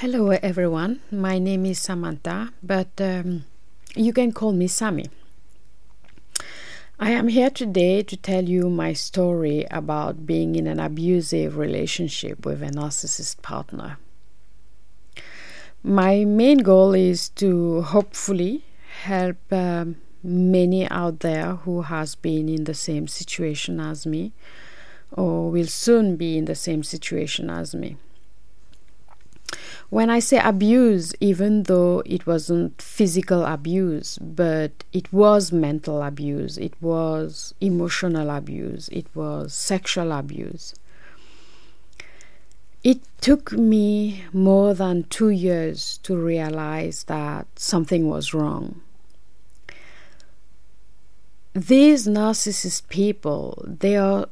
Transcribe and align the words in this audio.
Hello, 0.00 0.30
everyone. 0.30 1.00
My 1.12 1.38
name 1.38 1.66
is 1.66 1.78
Samantha, 1.78 2.54
but 2.62 2.88
um, 3.02 3.44
you 3.94 4.14
can 4.14 4.32
call 4.32 4.54
me 4.54 4.66
Sammy. 4.66 5.10
I 6.98 7.10
am 7.10 7.28
here 7.28 7.50
today 7.50 8.02
to 8.04 8.16
tell 8.16 8.44
you 8.44 8.70
my 8.70 8.94
story 8.94 9.66
about 9.70 10.24
being 10.24 10.56
in 10.56 10.66
an 10.66 10.80
abusive 10.80 11.58
relationship 11.58 12.46
with 12.46 12.62
a 12.62 12.68
narcissist 12.68 13.42
partner. 13.42 13.98
My 15.82 16.24
main 16.24 16.60
goal 16.62 16.94
is 16.94 17.28
to 17.40 17.82
hopefully 17.82 18.64
help 19.02 19.36
um, 19.52 19.96
many 20.22 20.88
out 20.88 21.20
there 21.20 21.56
who 21.56 21.82
has 21.82 22.14
been 22.14 22.48
in 22.48 22.64
the 22.64 22.72
same 22.72 23.06
situation 23.06 23.78
as 23.78 24.06
me 24.06 24.32
or 25.12 25.50
will 25.50 25.66
soon 25.66 26.16
be 26.16 26.38
in 26.38 26.46
the 26.46 26.54
same 26.54 26.82
situation 26.82 27.50
as 27.50 27.74
me. 27.74 27.98
When 29.90 30.08
I 30.08 30.20
say 30.20 30.38
abuse, 30.38 31.14
even 31.18 31.64
though 31.64 32.04
it 32.06 32.24
wasn't 32.24 32.80
physical 32.80 33.44
abuse, 33.44 34.18
but 34.18 34.84
it 34.92 35.12
was 35.12 35.50
mental 35.50 36.00
abuse, 36.02 36.56
it 36.58 36.74
was 36.80 37.54
emotional 37.60 38.30
abuse, 38.30 38.88
it 38.90 39.06
was 39.16 39.52
sexual 39.52 40.12
abuse. 40.12 40.76
It 42.84 43.00
took 43.20 43.50
me 43.50 44.24
more 44.32 44.74
than 44.74 45.04
two 45.10 45.30
years 45.30 45.98
to 46.04 46.16
realize 46.16 47.04
that 47.04 47.48
something 47.56 48.08
was 48.08 48.32
wrong. 48.32 48.80
These 51.52 52.06
narcissist 52.06 52.88
people, 52.88 53.60
they 53.66 53.96
are 53.96 54.28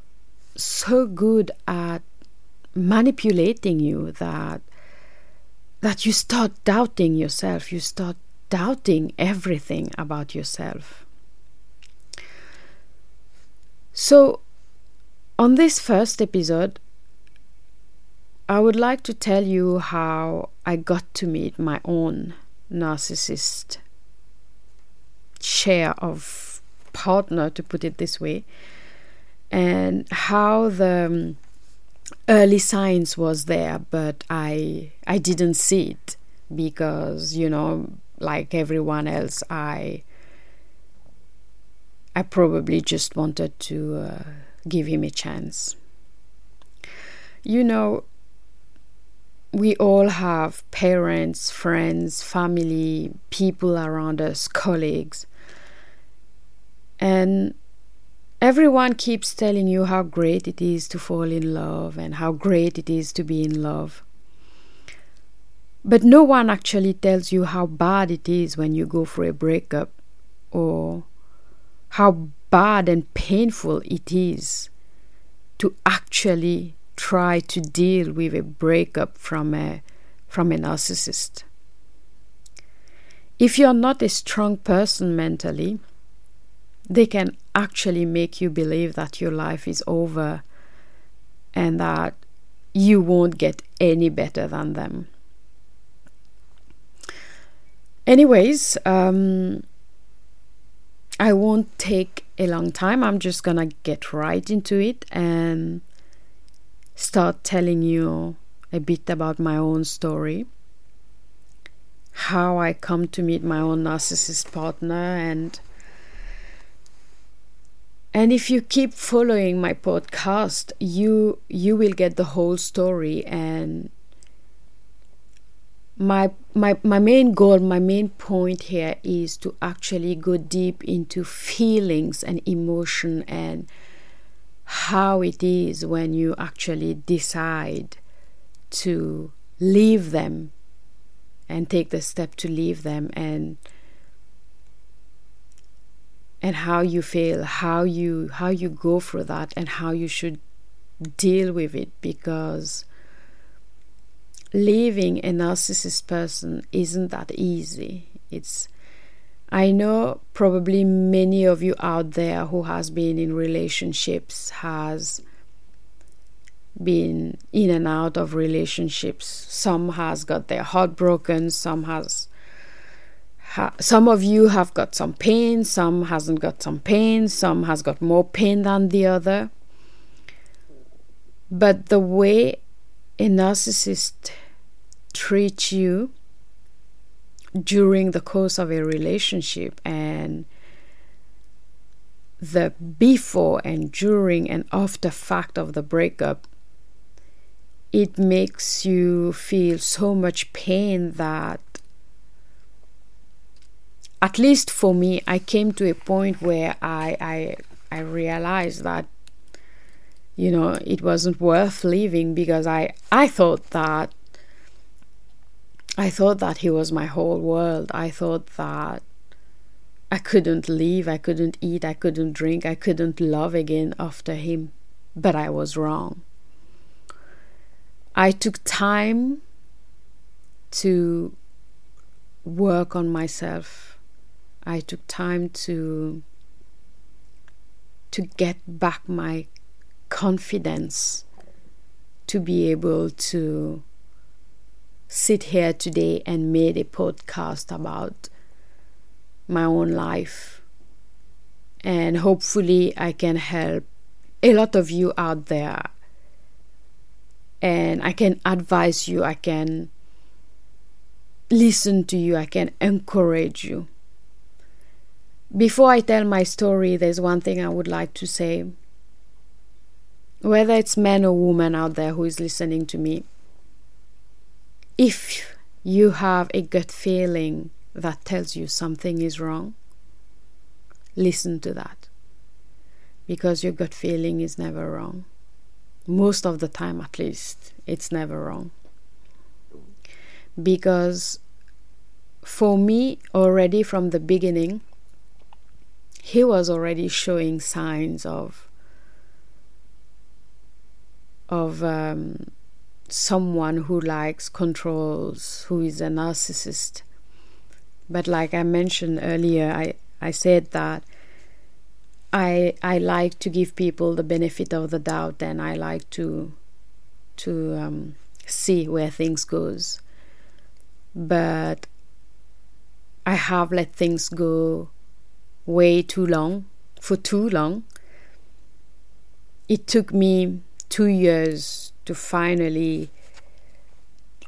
so 0.55 1.05
good 1.05 1.51
at 1.67 2.01
manipulating 2.73 3.81
you 3.81 4.13
that 4.13 4.61
that 5.81 6.05
you 6.05 6.11
start 6.11 6.51
doubting 6.63 7.15
yourself, 7.15 7.71
you 7.71 7.79
start 7.79 8.17
doubting 8.49 9.13
everything 9.17 9.91
about 9.97 10.35
yourself. 10.35 11.05
So, 13.93 14.41
on 15.37 15.55
this 15.55 15.79
first 15.79 16.21
episode, 16.21 16.79
I 18.47 18.59
would 18.59 18.75
like 18.75 19.03
to 19.03 19.13
tell 19.13 19.43
you 19.43 19.79
how 19.79 20.49
I 20.65 20.75
got 20.75 21.13
to 21.15 21.27
meet 21.27 21.59
my 21.59 21.79
own 21.85 22.33
narcissist 22.71 23.77
share 25.39 25.91
of 25.99 26.61
partner, 26.93 27.49
to 27.49 27.63
put 27.63 27.83
it 27.83 27.97
this 27.97 28.19
way, 28.19 28.43
and 29.51 30.07
how 30.11 30.69
the 30.69 31.35
early 32.29 32.59
signs 32.59 33.17
was 33.17 33.45
there, 33.45 33.79
but 33.89 34.23
I 34.29 34.91
I 35.07 35.17
didn't 35.17 35.55
see 35.55 35.91
it 35.91 36.15
because 36.53 37.35
you 37.35 37.49
know, 37.49 37.91
like 38.19 38.53
everyone 38.53 39.07
else, 39.07 39.43
I 39.49 40.03
I 42.15 42.21
probably 42.21 42.81
just 42.81 43.15
wanted 43.15 43.59
to 43.61 43.95
uh, 43.95 44.23
give 44.67 44.87
him 44.87 45.03
a 45.03 45.09
chance. 45.09 45.75
You 47.43 47.63
know, 47.63 48.03
we 49.51 49.75
all 49.77 50.09
have 50.09 50.69
parents, 50.69 51.49
friends, 51.49 52.21
family, 52.21 53.13
people 53.31 53.77
around 53.77 54.21
us, 54.21 54.47
colleagues, 54.47 55.25
and 56.99 57.55
Everyone 58.41 58.93
keeps 58.93 59.35
telling 59.35 59.67
you 59.67 59.83
how 59.83 60.01
great 60.01 60.47
it 60.47 60.61
is 60.61 60.87
to 60.89 60.99
fall 60.99 61.29
in 61.29 61.53
love 61.53 61.97
and 61.97 62.15
how 62.15 62.31
great 62.31 62.77
it 62.77 62.89
is 62.89 63.11
to 63.13 63.23
be 63.23 63.43
in 63.43 63.61
love. 63.61 64.01
But 65.83 66.03
no 66.03 66.23
one 66.23 66.49
actually 66.49 66.93
tells 66.93 67.33
you 67.33 67.43
how 67.43 67.65
bad 67.65 68.11
it 68.11 68.29
is 68.29 68.55
when 68.55 68.73
you 68.73 68.85
go 68.85 69.03
for 69.03 69.25
a 69.25 69.33
breakup 69.33 69.91
or 70.51 71.03
how 71.89 72.29
bad 72.49 72.87
and 72.87 73.13
painful 73.13 73.81
it 73.83 74.11
is 74.13 74.69
to 75.57 75.75
actually 75.85 76.75
try 76.95 77.41
to 77.41 77.59
deal 77.59 78.13
with 78.13 78.33
a 78.33 78.43
breakup 78.43 79.17
from 79.17 79.53
a 79.53 79.81
from 80.27 80.51
a 80.51 80.57
narcissist. 80.57 81.43
If 83.37 83.59
you're 83.59 83.73
not 83.73 84.01
a 84.01 84.09
strong 84.09 84.57
person 84.57 85.15
mentally, 85.15 85.79
they 86.89 87.05
can 87.05 87.35
actually 87.55 88.05
make 88.05 88.41
you 88.41 88.49
believe 88.49 88.93
that 88.93 89.19
your 89.19 89.31
life 89.31 89.67
is 89.67 89.83
over 89.87 90.43
and 91.53 91.79
that 91.79 92.13
you 92.73 93.01
won't 93.01 93.37
get 93.37 93.61
any 93.79 94.09
better 94.09 94.47
than 94.47 94.73
them. 94.73 95.07
Anyways, 98.05 98.77
um, 98.85 99.63
I 101.19 101.33
won't 101.33 101.77
take 101.77 102.25
a 102.37 102.47
long 102.47 102.71
time. 102.71 103.03
I'm 103.03 103.19
just 103.19 103.43
gonna 103.43 103.67
get 103.83 104.13
right 104.13 104.49
into 104.49 104.79
it 104.79 105.05
and 105.11 105.81
start 106.95 107.43
telling 107.43 107.81
you 107.81 108.35
a 108.71 108.79
bit 108.79 109.09
about 109.09 109.39
my 109.39 109.57
own 109.57 109.83
story, 109.83 110.45
how 112.11 112.57
I 112.57 112.73
come 112.73 113.07
to 113.09 113.21
meet 113.21 113.43
my 113.43 113.59
own 113.59 113.83
narcissist 113.83 114.51
partner, 114.51 115.15
and 115.15 115.59
and 118.13 118.33
if 118.33 118.49
you 118.49 118.61
keep 118.61 118.93
following 118.93 119.61
my 119.61 119.73
podcast 119.73 120.71
you 120.79 121.39
you 121.47 121.75
will 121.75 121.91
get 121.91 122.15
the 122.15 122.35
whole 122.35 122.57
story 122.57 123.25
and 123.25 123.89
my 125.97 126.31
my 126.53 126.77
my 126.81 126.97
main 126.97 127.33
goal 127.33 127.59
my 127.59 127.77
main 127.77 128.09
point 128.09 128.63
here 128.63 128.95
is 129.03 129.37
to 129.37 129.55
actually 129.61 130.15
go 130.15 130.37
deep 130.37 130.83
into 130.85 131.23
feelings 131.23 132.23
and 132.23 132.41
emotion 132.47 133.23
and 133.27 133.67
how 134.63 135.21
it 135.21 135.43
is 135.43 135.85
when 135.85 136.13
you 136.13 136.33
actually 136.37 136.93
decide 136.93 137.97
to 138.69 139.31
leave 139.59 140.11
them 140.11 140.51
and 141.49 141.69
take 141.69 141.89
the 141.89 142.01
step 142.01 142.35
to 142.35 142.47
leave 142.47 142.83
them 142.83 143.09
and 143.13 143.57
and 146.41 146.55
how 146.55 146.81
you 146.81 147.01
feel 147.01 147.43
how 147.43 147.83
you 147.83 148.29
how 148.33 148.47
you 148.47 148.69
go 148.69 148.99
through 148.99 149.25
that 149.25 149.53
and 149.57 149.67
how 149.69 149.91
you 149.91 150.07
should 150.07 150.39
deal 151.17 151.53
with 151.53 151.75
it 151.75 151.89
because 152.01 152.85
leaving 154.53 155.19
a 155.19 155.31
narcissist 155.31 156.07
person 156.07 156.65
isn't 156.71 157.09
that 157.09 157.31
easy. 157.31 158.09
It's 158.31 158.67
i 159.51 159.71
know 159.71 160.21
probably 160.33 160.83
many 160.83 161.43
of 161.43 161.63
you 161.63 161.73
out 161.79 162.11
there 162.11 162.45
who 162.45 162.63
has 162.63 162.91
been 162.91 163.17
in 163.17 163.33
relationships 163.33 164.51
has 164.51 165.23
been 166.81 167.35
in 167.51 167.71
and 167.71 167.87
out 167.87 168.15
of 168.15 168.35
relationships. 168.35 169.25
Some 169.25 169.89
has 169.89 170.23
got 170.23 170.47
their 170.47 170.63
heart 170.63 170.95
broken 170.95 171.49
some 171.49 171.83
has 171.83 172.28
ha- 173.49 173.73
some 173.79 174.07
of 174.07 174.21
you 174.23 174.49
have 174.49 174.73
got 174.73 174.95
some 174.95 175.13
pain, 175.13 175.63
some 175.63 176.05
hasn't 176.05 176.39
got 176.39 176.61
some 176.61 176.79
pain, 176.79 177.27
some 177.27 177.63
has 177.63 177.81
got 177.81 178.01
more 178.01 178.23
pain 178.23 178.61
than 178.61 178.89
the 178.89 179.05
other. 179.05 179.49
But 181.49 181.87
the 181.87 181.99
way 181.99 182.59
a 183.17 183.27
narcissist 183.27 184.31
treats 185.13 185.71
you 185.71 186.11
during 187.63 188.11
the 188.11 188.21
course 188.21 188.59
of 188.59 188.71
a 188.71 188.83
relationship 188.83 189.81
and 189.83 190.45
the 192.39 192.69
before 192.99 193.59
and 193.65 193.91
during 193.91 194.49
and 194.49 194.63
after 194.71 195.09
fact 195.09 195.57
of 195.57 195.73
the 195.73 195.81
breakup 195.81 196.47
it 197.91 198.17
makes 198.17 198.85
you 198.85 199.33
feel 199.33 199.77
so 199.79 200.13
much 200.13 200.53
pain 200.53 201.11
that 201.13 201.59
at 204.21 204.37
least 204.37 204.69
for 204.69 204.93
me, 204.93 205.21
I 205.27 205.39
came 205.39 205.71
to 205.73 205.89
a 205.89 205.95
point 205.95 206.41
where 206.41 206.75
I 206.81 207.17
I 207.21 207.55
I 207.91 207.99
realized 208.01 208.83
that 208.83 209.05
you 210.35 210.51
know 210.51 210.77
it 210.85 211.01
wasn't 211.01 211.39
worth 211.39 211.83
living 211.83 212.33
because 212.33 212.67
I 212.67 212.93
I 213.11 213.27
thought 213.27 213.69
that 213.71 214.13
I 215.97 216.09
thought 216.09 216.39
that 216.39 216.59
he 216.59 216.69
was 216.69 216.91
my 216.91 217.05
whole 217.05 217.39
world. 217.39 217.91
I 217.93 218.09
thought 218.09 218.47
that 218.57 219.03
I 220.11 220.17
couldn't 220.17 220.67
leave, 220.69 221.07
I 221.07 221.17
couldn't 221.17 221.57
eat, 221.61 221.85
I 221.85 221.93
couldn't 221.93 222.33
drink, 222.33 222.65
I 222.65 222.75
couldn't 222.75 223.19
love 223.19 223.53
again 223.53 223.93
after 223.99 224.35
him. 224.35 224.71
But 225.15 225.35
I 225.35 225.49
was 225.49 225.75
wrong. 225.75 226.21
I 228.15 228.31
took 228.31 228.63
time 228.63 229.41
to 230.71 231.35
work 232.43 232.95
on 232.95 233.09
myself 233.09 233.88
I 234.69 234.81
took 234.81 234.99
time 235.07 235.49
to 235.65 236.21
to 238.11 238.21
get 238.21 238.57
back 238.67 239.09
my 239.09 239.47
confidence 240.09 241.25
to 242.27 242.39
be 242.39 242.69
able 242.69 243.09
to 243.09 243.81
sit 245.07 245.45
here 245.45 245.73
today 245.73 246.21
and 246.23 246.53
made 246.53 246.77
a 246.77 246.83
podcast 246.83 247.73
about 247.73 248.29
my 249.47 249.63
own 249.63 249.89
life. 249.89 250.61
And 251.83 252.17
hopefully, 252.17 252.93
I 252.95 253.11
can 253.11 253.37
help 253.37 253.85
a 254.43 254.53
lot 254.53 254.75
of 254.75 254.91
you 254.91 255.13
out 255.17 255.47
there. 255.47 255.81
And 257.59 258.03
I 258.03 258.13
can 258.13 258.39
advise 258.45 259.07
you, 259.07 259.23
I 259.23 259.33
can 259.33 259.89
listen 261.49 262.03
to 262.03 262.17
you, 262.17 262.35
I 262.37 262.45
can 262.45 262.69
encourage 262.79 263.63
you. 263.63 263.87
Before 265.55 265.91
I 265.91 266.01
tell 266.01 266.25
my 266.25 266.43
story, 266.43 266.95
there's 266.95 267.19
one 267.19 267.41
thing 267.41 267.59
I 267.59 267.69
would 267.69 267.87
like 267.87 268.13
to 268.15 268.27
say. 268.27 268.65
Whether 270.41 270.75
it's 270.75 270.95
man 270.95 271.25
or 271.25 271.33
woman 271.33 271.73
out 271.73 271.95
there 271.95 272.13
who 272.13 272.23
is 272.23 272.39
listening 272.39 272.85
to 272.87 272.97
me, 272.97 273.23
if 274.97 275.55
you 275.83 276.11
have 276.11 276.51
a 276.53 276.61
gut 276.61 276.91
feeling 276.91 277.71
that 277.93 278.23
tells 278.25 278.55
you 278.55 278.67
something 278.67 279.21
is 279.21 279.39
wrong, 279.39 279.73
listen 281.15 281.59
to 281.61 281.73
that. 281.73 282.07
Because 283.25 283.63
your 283.63 283.73
gut 283.73 283.93
feeling 283.93 284.41
is 284.41 284.57
never 284.57 284.91
wrong. 284.91 285.25
Most 286.05 286.45
of 286.45 286.59
the 286.59 286.67
time, 286.67 287.01
at 287.01 287.17
least, 287.17 287.73
it's 287.87 288.11
never 288.11 288.45
wrong. 288.45 288.71
Because 290.61 291.39
for 292.43 292.77
me, 292.77 293.19
already 293.33 293.83
from 293.83 294.11
the 294.11 294.19
beginning, 294.19 294.81
he 296.21 296.43
was 296.43 296.69
already 296.69 297.07
showing 297.07 297.59
signs 297.59 298.25
of 298.25 298.69
of 301.49 301.83
um, 301.83 302.51
someone 303.07 303.77
who 303.77 303.99
likes 303.99 304.49
controls, 304.49 305.63
who 305.63 305.81
is 305.81 305.99
a 305.99 306.07
narcissist. 306.07 307.01
But 308.07 308.27
like 308.27 308.53
I 308.53 308.61
mentioned 308.61 309.19
earlier, 309.21 309.71
I, 309.71 309.95
I 310.21 310.31
said 310.31 310.71
that 310.71 311.03
I 312.31 312.75
I 312.83 312.99
like 312.99 313.39
to 313.39 313.49
give 313.49 313.75
people 313.75 314.15
the 314.15 314.23
benefit 314.23 314.73
of 314.73 314.91
the 314.91 314.99
doubt 314.99 315.41
and 315.41 315.61
I 315.61 315.73
like 315.73 316.07
to 316.11 316.53
to 317.37 317.75
um, 317.75 318.15
see 318.45 318.87
where 318.87 319.09
things 319.09 319.43
goes. 319.43 320.01
But 321.15 321.87
I 323.25 323.33
have 323.33 323.71
let 323.71 323.93
things 323.93 324.29
go 324.29 324.89
way 325.69 326.01
too 326.01 326.25
long, 326.25 326.65
for 326.99 327.15
too 327.15 327.47
long. 327.49 327.83
It 329.67 329.85
took 329.85 330.11
me 330.11 330.61
two 330.89 331.05
years 331.05 331.93
to 332.05 332.15
finally 332.15 333.11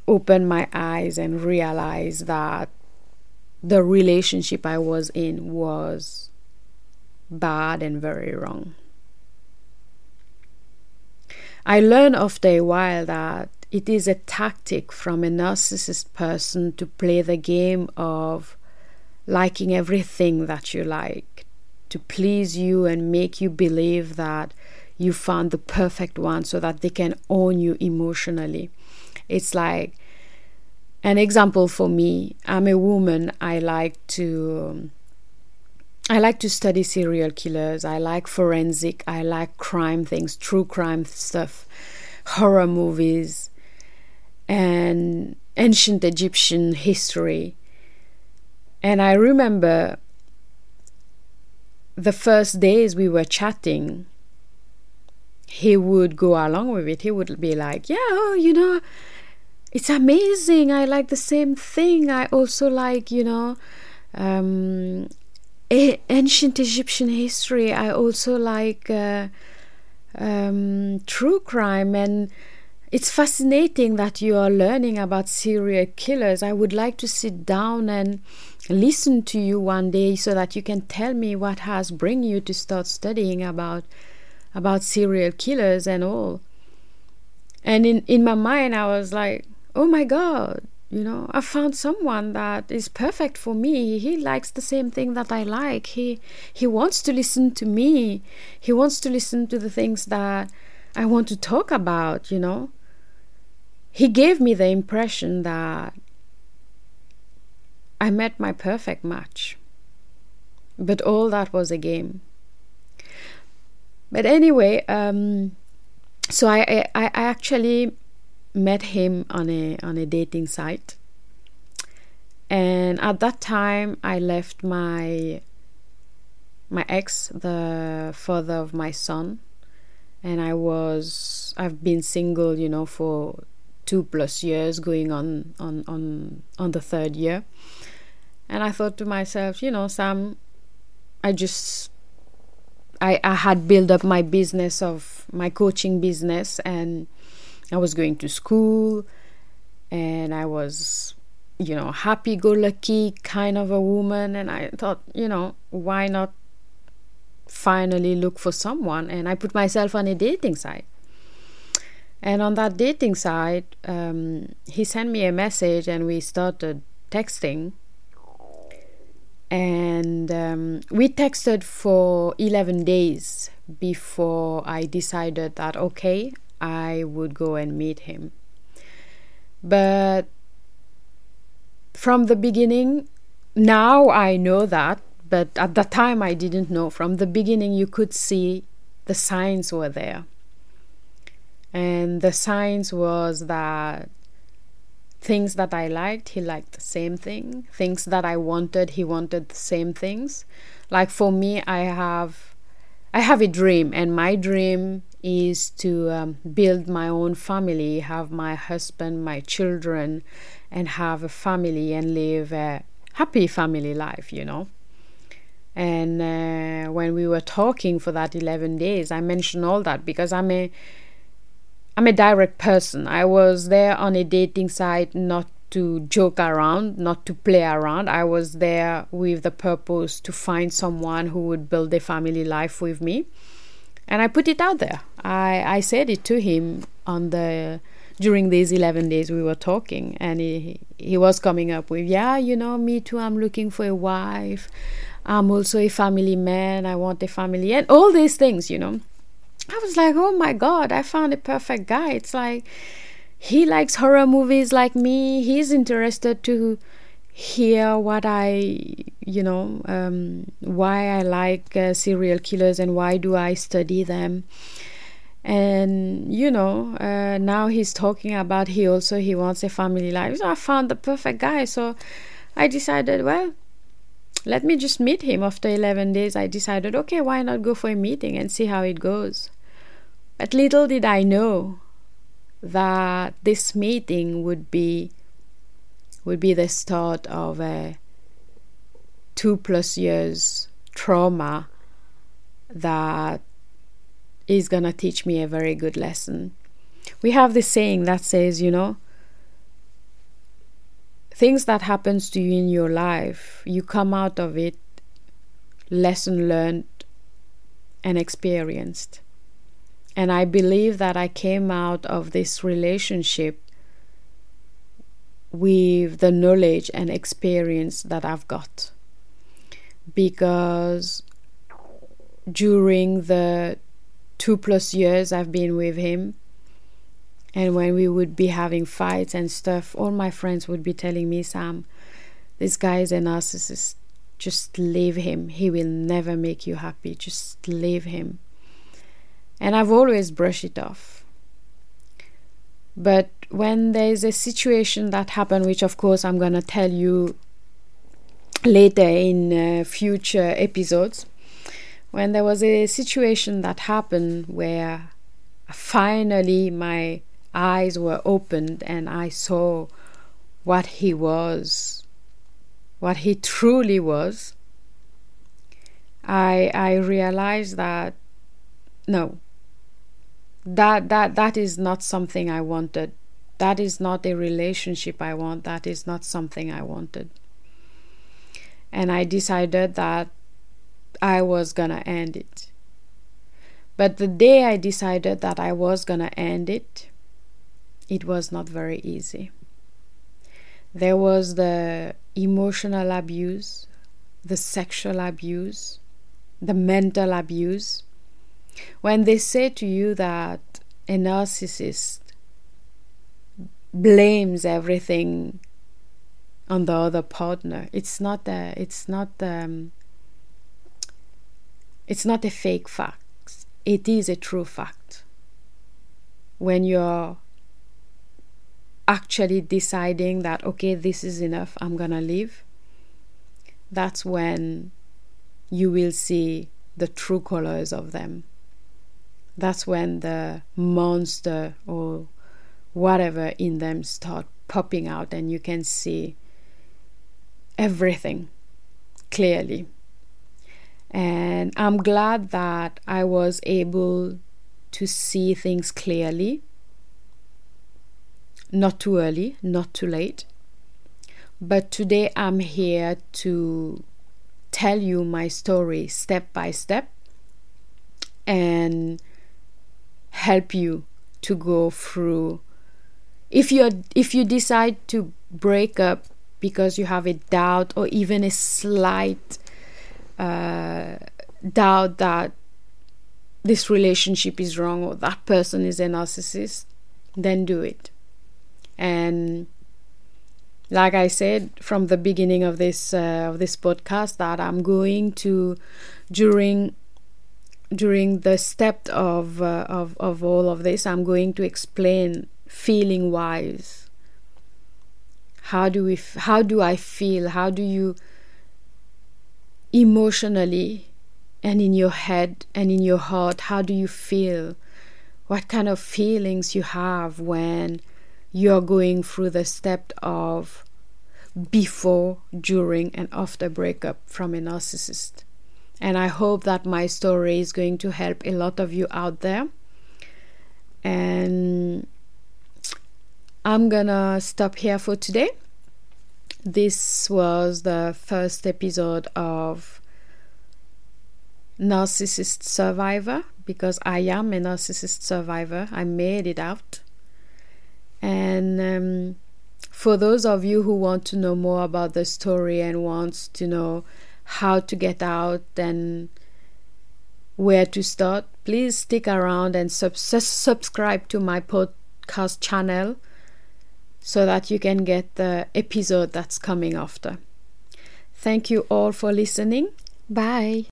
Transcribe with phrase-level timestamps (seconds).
[0.08, 2.70] open my eyes and realize that
[3.62, 6.32] the relationship I was in was
[7.30, 8.74] bad and very wrong.
[11.64, 16.88] I learned after a while that it is a tactic from a narcissist person to
[16.88, 18.58] play the game of
[19.31, 21.45] liking everything that you like,
[21.89, 24.54] to please you and make you believe that
[24.98, 28.69] you found the perfect one so that they can own you emotionally.
[29.30, 29.95] It's like
[31.01, 32.36] an example for me.
[32.45, 33.31] I'm a woman.
[33.39, 34.92] I like to.
[36.10, 37.86] I like to study serial killers.
[37.86, 39.04] I like forensic.
[39.07, 41.66] I like crime things, true crime stuff,
[42.36, 43.50] horror movies,
[44.48, 47.56] and ancient Egyptian history.
[48.83, 49.98] And I remember
[51.95, 54.07] the first days we were chatting,
[55.45, 57.01] he would go along with it.
[57.01, 58.81] He would be like, Yeah, oh, you know,
[59.72, 60.72] it's amazing.
[60.72, 62.10] I like the same thing.
[62.10, 63.57] I also like, you know,
[64.16, 65.10] um,
[65.69, 67.72] ancient Egyptian history.
[67.72, 69.27] I also like uh,
[70.18, 71.95] um, true crime.
[71.95, 72.30] And
[72.92, 76.44] it's fascinating that you are learning about serial killers.
[76.44, 78.22] I would like to sit down and
[78.69, 82.40] listen to you one day so that you can tell me what has bring you
[82.42, 83.84] to start studying about
[84.54, 86.42] about serial killers and all.
[87.63, 91.75] And in, in my mind, I was like, oh my God, you know, I found
[91.75, 93.98] someone that is perfect for me.
[93.98, 95.88] He likes the same thing that I like.
[95.88, 96.19] He
[96.54, 98.22] he wants to listen to me.
[98.60, 100.52] He wants to listen to the things that
[100.96, 102.72] I want to talk about, you know.
[103.92, 105.94] He gave me the impression that
[108.01, 109.57] I met my perfect match.
[110.80, 112.21] But all that was a game.
[114.12, 115.56] But anyway, um,
[116.27, 117.95] so I, I, I actually
[118.53, 120.95] met him on a on a dating site,
[122.50, 125.39] and at that time I left my
[126.70, 129.39] my ex, the father of my son,
[130.24, 133.43] and I was I've been single, you know, for
[133.86, 137.46] two plus years, going on on on on the third year,
[138.51, 140.36] and I thought to myself, you know, Sam,
[141.24, 141.89] I just
[143.00, 147.08] I, I had built up my business of my coaching business and
[147.72, 149.08] I was going to school
[149.89, 151.15] and I was,
[151.58, 154.36] you know, happy go lucky kind of a woman.
[154.36, 156.34] And I thought, you know, why not
[157.48, 159.10] finally look for someone?
[159.10, 160.86] And I put myself on a dating site.
[162.22, 167.72] And on that dating site, um, he sent me a message and we started texting
[169.51, 176.31] and um, we texted for 11 days before I decided that okay,
[176.62, 178.31] I would go and meet him.
[179.62, 180.27] But
[181.93, 183.10] from the beginning,
[183.53, 186.89] now I know that, but at the time I didn't know.
[186.89, 188.63] From the beginning, you could see
[189.05, 190.24] the signs were there.
[191.74, 194.10] And the signs was that
[195.22, 197.68] things that I liked, he liked the same thing.
[197.72, 200.46] Things that I wanted, he wanted the same things.
[200.90, 202.56] Like for me, I have
[203.13, 208.32] I have a dream and my dream is to um, build my own family, have
[208.32, 210.24] my husband, my children,
[210.72, 214.68] and have a family and live a happy family life, you know.
[215.75, 220.34] And uh, when we were talking for that 11 days, I mentioned all that because
[220.34, 220.72] I'm a
[221.98, 223.07] I'm a direct person.
[223.07, 228.10] I was there on a dating site not to joke around, not to play around.
[228.10, 232.81] I was there with the purpose to find someone who would build a family life
[232.81, 233.25] with me.
[234.07, 235.01] And I put it out there.
[235.24, 237.79] I, I said it to him on the
[238.19, 242.38] during these 11 days we were talking and he he was coming up with yeah
[242.38, 244.69] you know me too i'm looking for a wife
[245.25, 249.00] i'm also a family man i want a family and all these things you know
[249.72, 252.66] i was like oh my god i found a perfect guy it's like
[253.44, 255.42] he likes horror movies like me.
[255.42, 256.78] He's interested to
[257.34, 258.86] hear what I,
[259.25, 264.44] you know, um, why I like uh, serial killers and why do I study them.
[265.44, 270.38] And you know, uh, now he's talking about he also he wants a family life.
[270.38, 271.66] So I found the perfect guy.
[271.66, 271.96] So
[272.56, 273.56] I decided, well,
[274.46, 275.42] let me just meet him.
[275.42, 278.84] After eleven days, I decided, okay, why not go for a meeting and see how
[278.84, 279.50] it goes.
[280.41, 281.81] But little did I know
[282.63, 285.12] that this meeting would be
[286.25, 288.00] would be the start of a
[289.36, 291.69] two plus years trauma
[292.71, 293.41] that
[294.48, 296.55] is going to teach me a very good lesson.
[297.21, 298.98] We have this saying that says, you know,
[301.29, 304.75] things that happens to you in your life, you come out of it
[305.91, 307.05] lesson learned
[308.03, 309.21] and experienced.
[310.15, 313.62] And I believe that I came out of this relationship
[315.51, 318.91] with the knowledge and experience that I've got.
[320.13, 321.24] Because
[322.51, 323.77] during the
[324.38, 326.36] two plus years I've been with him,
[327.53, 331.30] and when we would be having fights and stuff, all my friends would be telling
[331.30, 331.86] me, Sam,
[332.60, 333.96] this guy is a narcissist.
[334.38, 335.50] Just leave him.
[335.50, 337.13] He will never make you happy.
[337.13, 338.39] Just leave him
[339.62, 341.24] and I've always brushed it off.
[342.98, 347.36] But when there's a situation that happened, which of course I'm gonna tell you
[348.65, 351.27] later in uh, future episodes,
[352.10, 355.10] when there was a situation that happened where
[355.72, 357.22] finally my
[357.53, 359.88] eyes were opened and I saw
[360.63, 362.03] what he was,
[363.00, 364.56] what he truly was,
[366.24, 368.15] I I realized that
[369.08, 369.38] no,
[370.65, 373.12] that that that is not something I wanted.
[373.58, 375.63] That is not a relationship I want.
[375.63, 377.30] That is not something I wanted.
[378.91, 380.30] And I decided that
[381.22, 382.72] I was gonna end it.
[383.98, 387.10] But the day I decided that I was gonna end it,
[388.10, 389.51] it was not very easy.
[390.94, 393.88] There was the emotional abuse,
[394.44, 396.00] the sexual abuse,
[396.62, 398.03] the mental abuse
[399.01, 402.20] when they say to you that a narcissist
[403.94, 405.60] blames everything
[406.70, 409.92] on the other partner, it's not a, it's not um,
[412.08, 413.18] it's not a fake fact.
[413.86, 415.24] It is a true fact.
[416.60, 417.38] When you're
[419.08, 422.63] actually deciding that okay, this is enough, I'm gonna leave.
[423.92, 424.92] That's when
[425.70, 428.44] you will see the true colors of them
[429.62, 432.27] that's when the monster or
[432.94, 436.36] whatever in them start popping out and you can see
[437.77, 438.50] everything
[439.30, 439.86] clearly.
[441.12, 444.39] And i'm glad that i was able
[444.91, 446.63] to see things clearly.
[448.72, 450.46] Not too early not too late.
[451.62, 454.03] But today i'm here to
[454.72, 457.12] tell you my story step by step.
[458.48, 459.22] And
[460.32, 461.06] help you
[461.42, 462.60] to go through.
[463.50, 466.26] If you if you decide to break up
[466.60, 469.58] because you have a doubt or even a slight
[470.40, 471.18] uh,
[471.68, 472.52] doubt that
[473.64, 476.86] this relationship is wrong or that person is a narcissist
[477.36, 478.10] then do it.
[478.98, 479.68] And
[480.92, 485.32] like i said from the beginning of this uh, of this podcast that i'm going
[485.32, 485.76] to
[486.32, 486.94] during
[487.93, 493.31] during the step of, uh, of, of all of this, I'm going to explain feeling
[493.31, 494.10] wise.
[495.63, 496.13] How do we?
[496.13, 497.50] F- how do I feel?
[497.50, 498.15] How do you
[499.93, 501.07] emotionally
[501.63, 503.62] and in your head and in your heart?
[503.62, 504.75] How do you feel
[505.48, 508.01] what kind of feelings you have when
[508.51, 510.83] you're going through the step of
[511.69, 515.43] before, during, and after breakup from a narcissist.
[516.01, 519.41] And I hope that my story is going to help a lot of you out
[519.41, 519.67] there.
[521.03, 522.08] And
[523.63, 525.51] I'm gonna stop here for today.
[526.63, 530.01] This was the first episode of
[531.79, 535.88] Narcissist Survivor because I am a narcissist survivor.
[535.91, 537.01] I made it out.
[538.22, 539.36] And um,
[539.89, 543.67] for those of you who want to know more about the story and wants to
[543.67, 544.03] know
[544.43, 546.29] how to get out and
[547.55, 553.17] where to start, please stick around and sub- subscribe to my podcast channel
[554.19, 557.38] so that you can get the episode that's coming after.
[558.33, 559.89] Thank you all for listening.
[560.29, 560.86] Bye.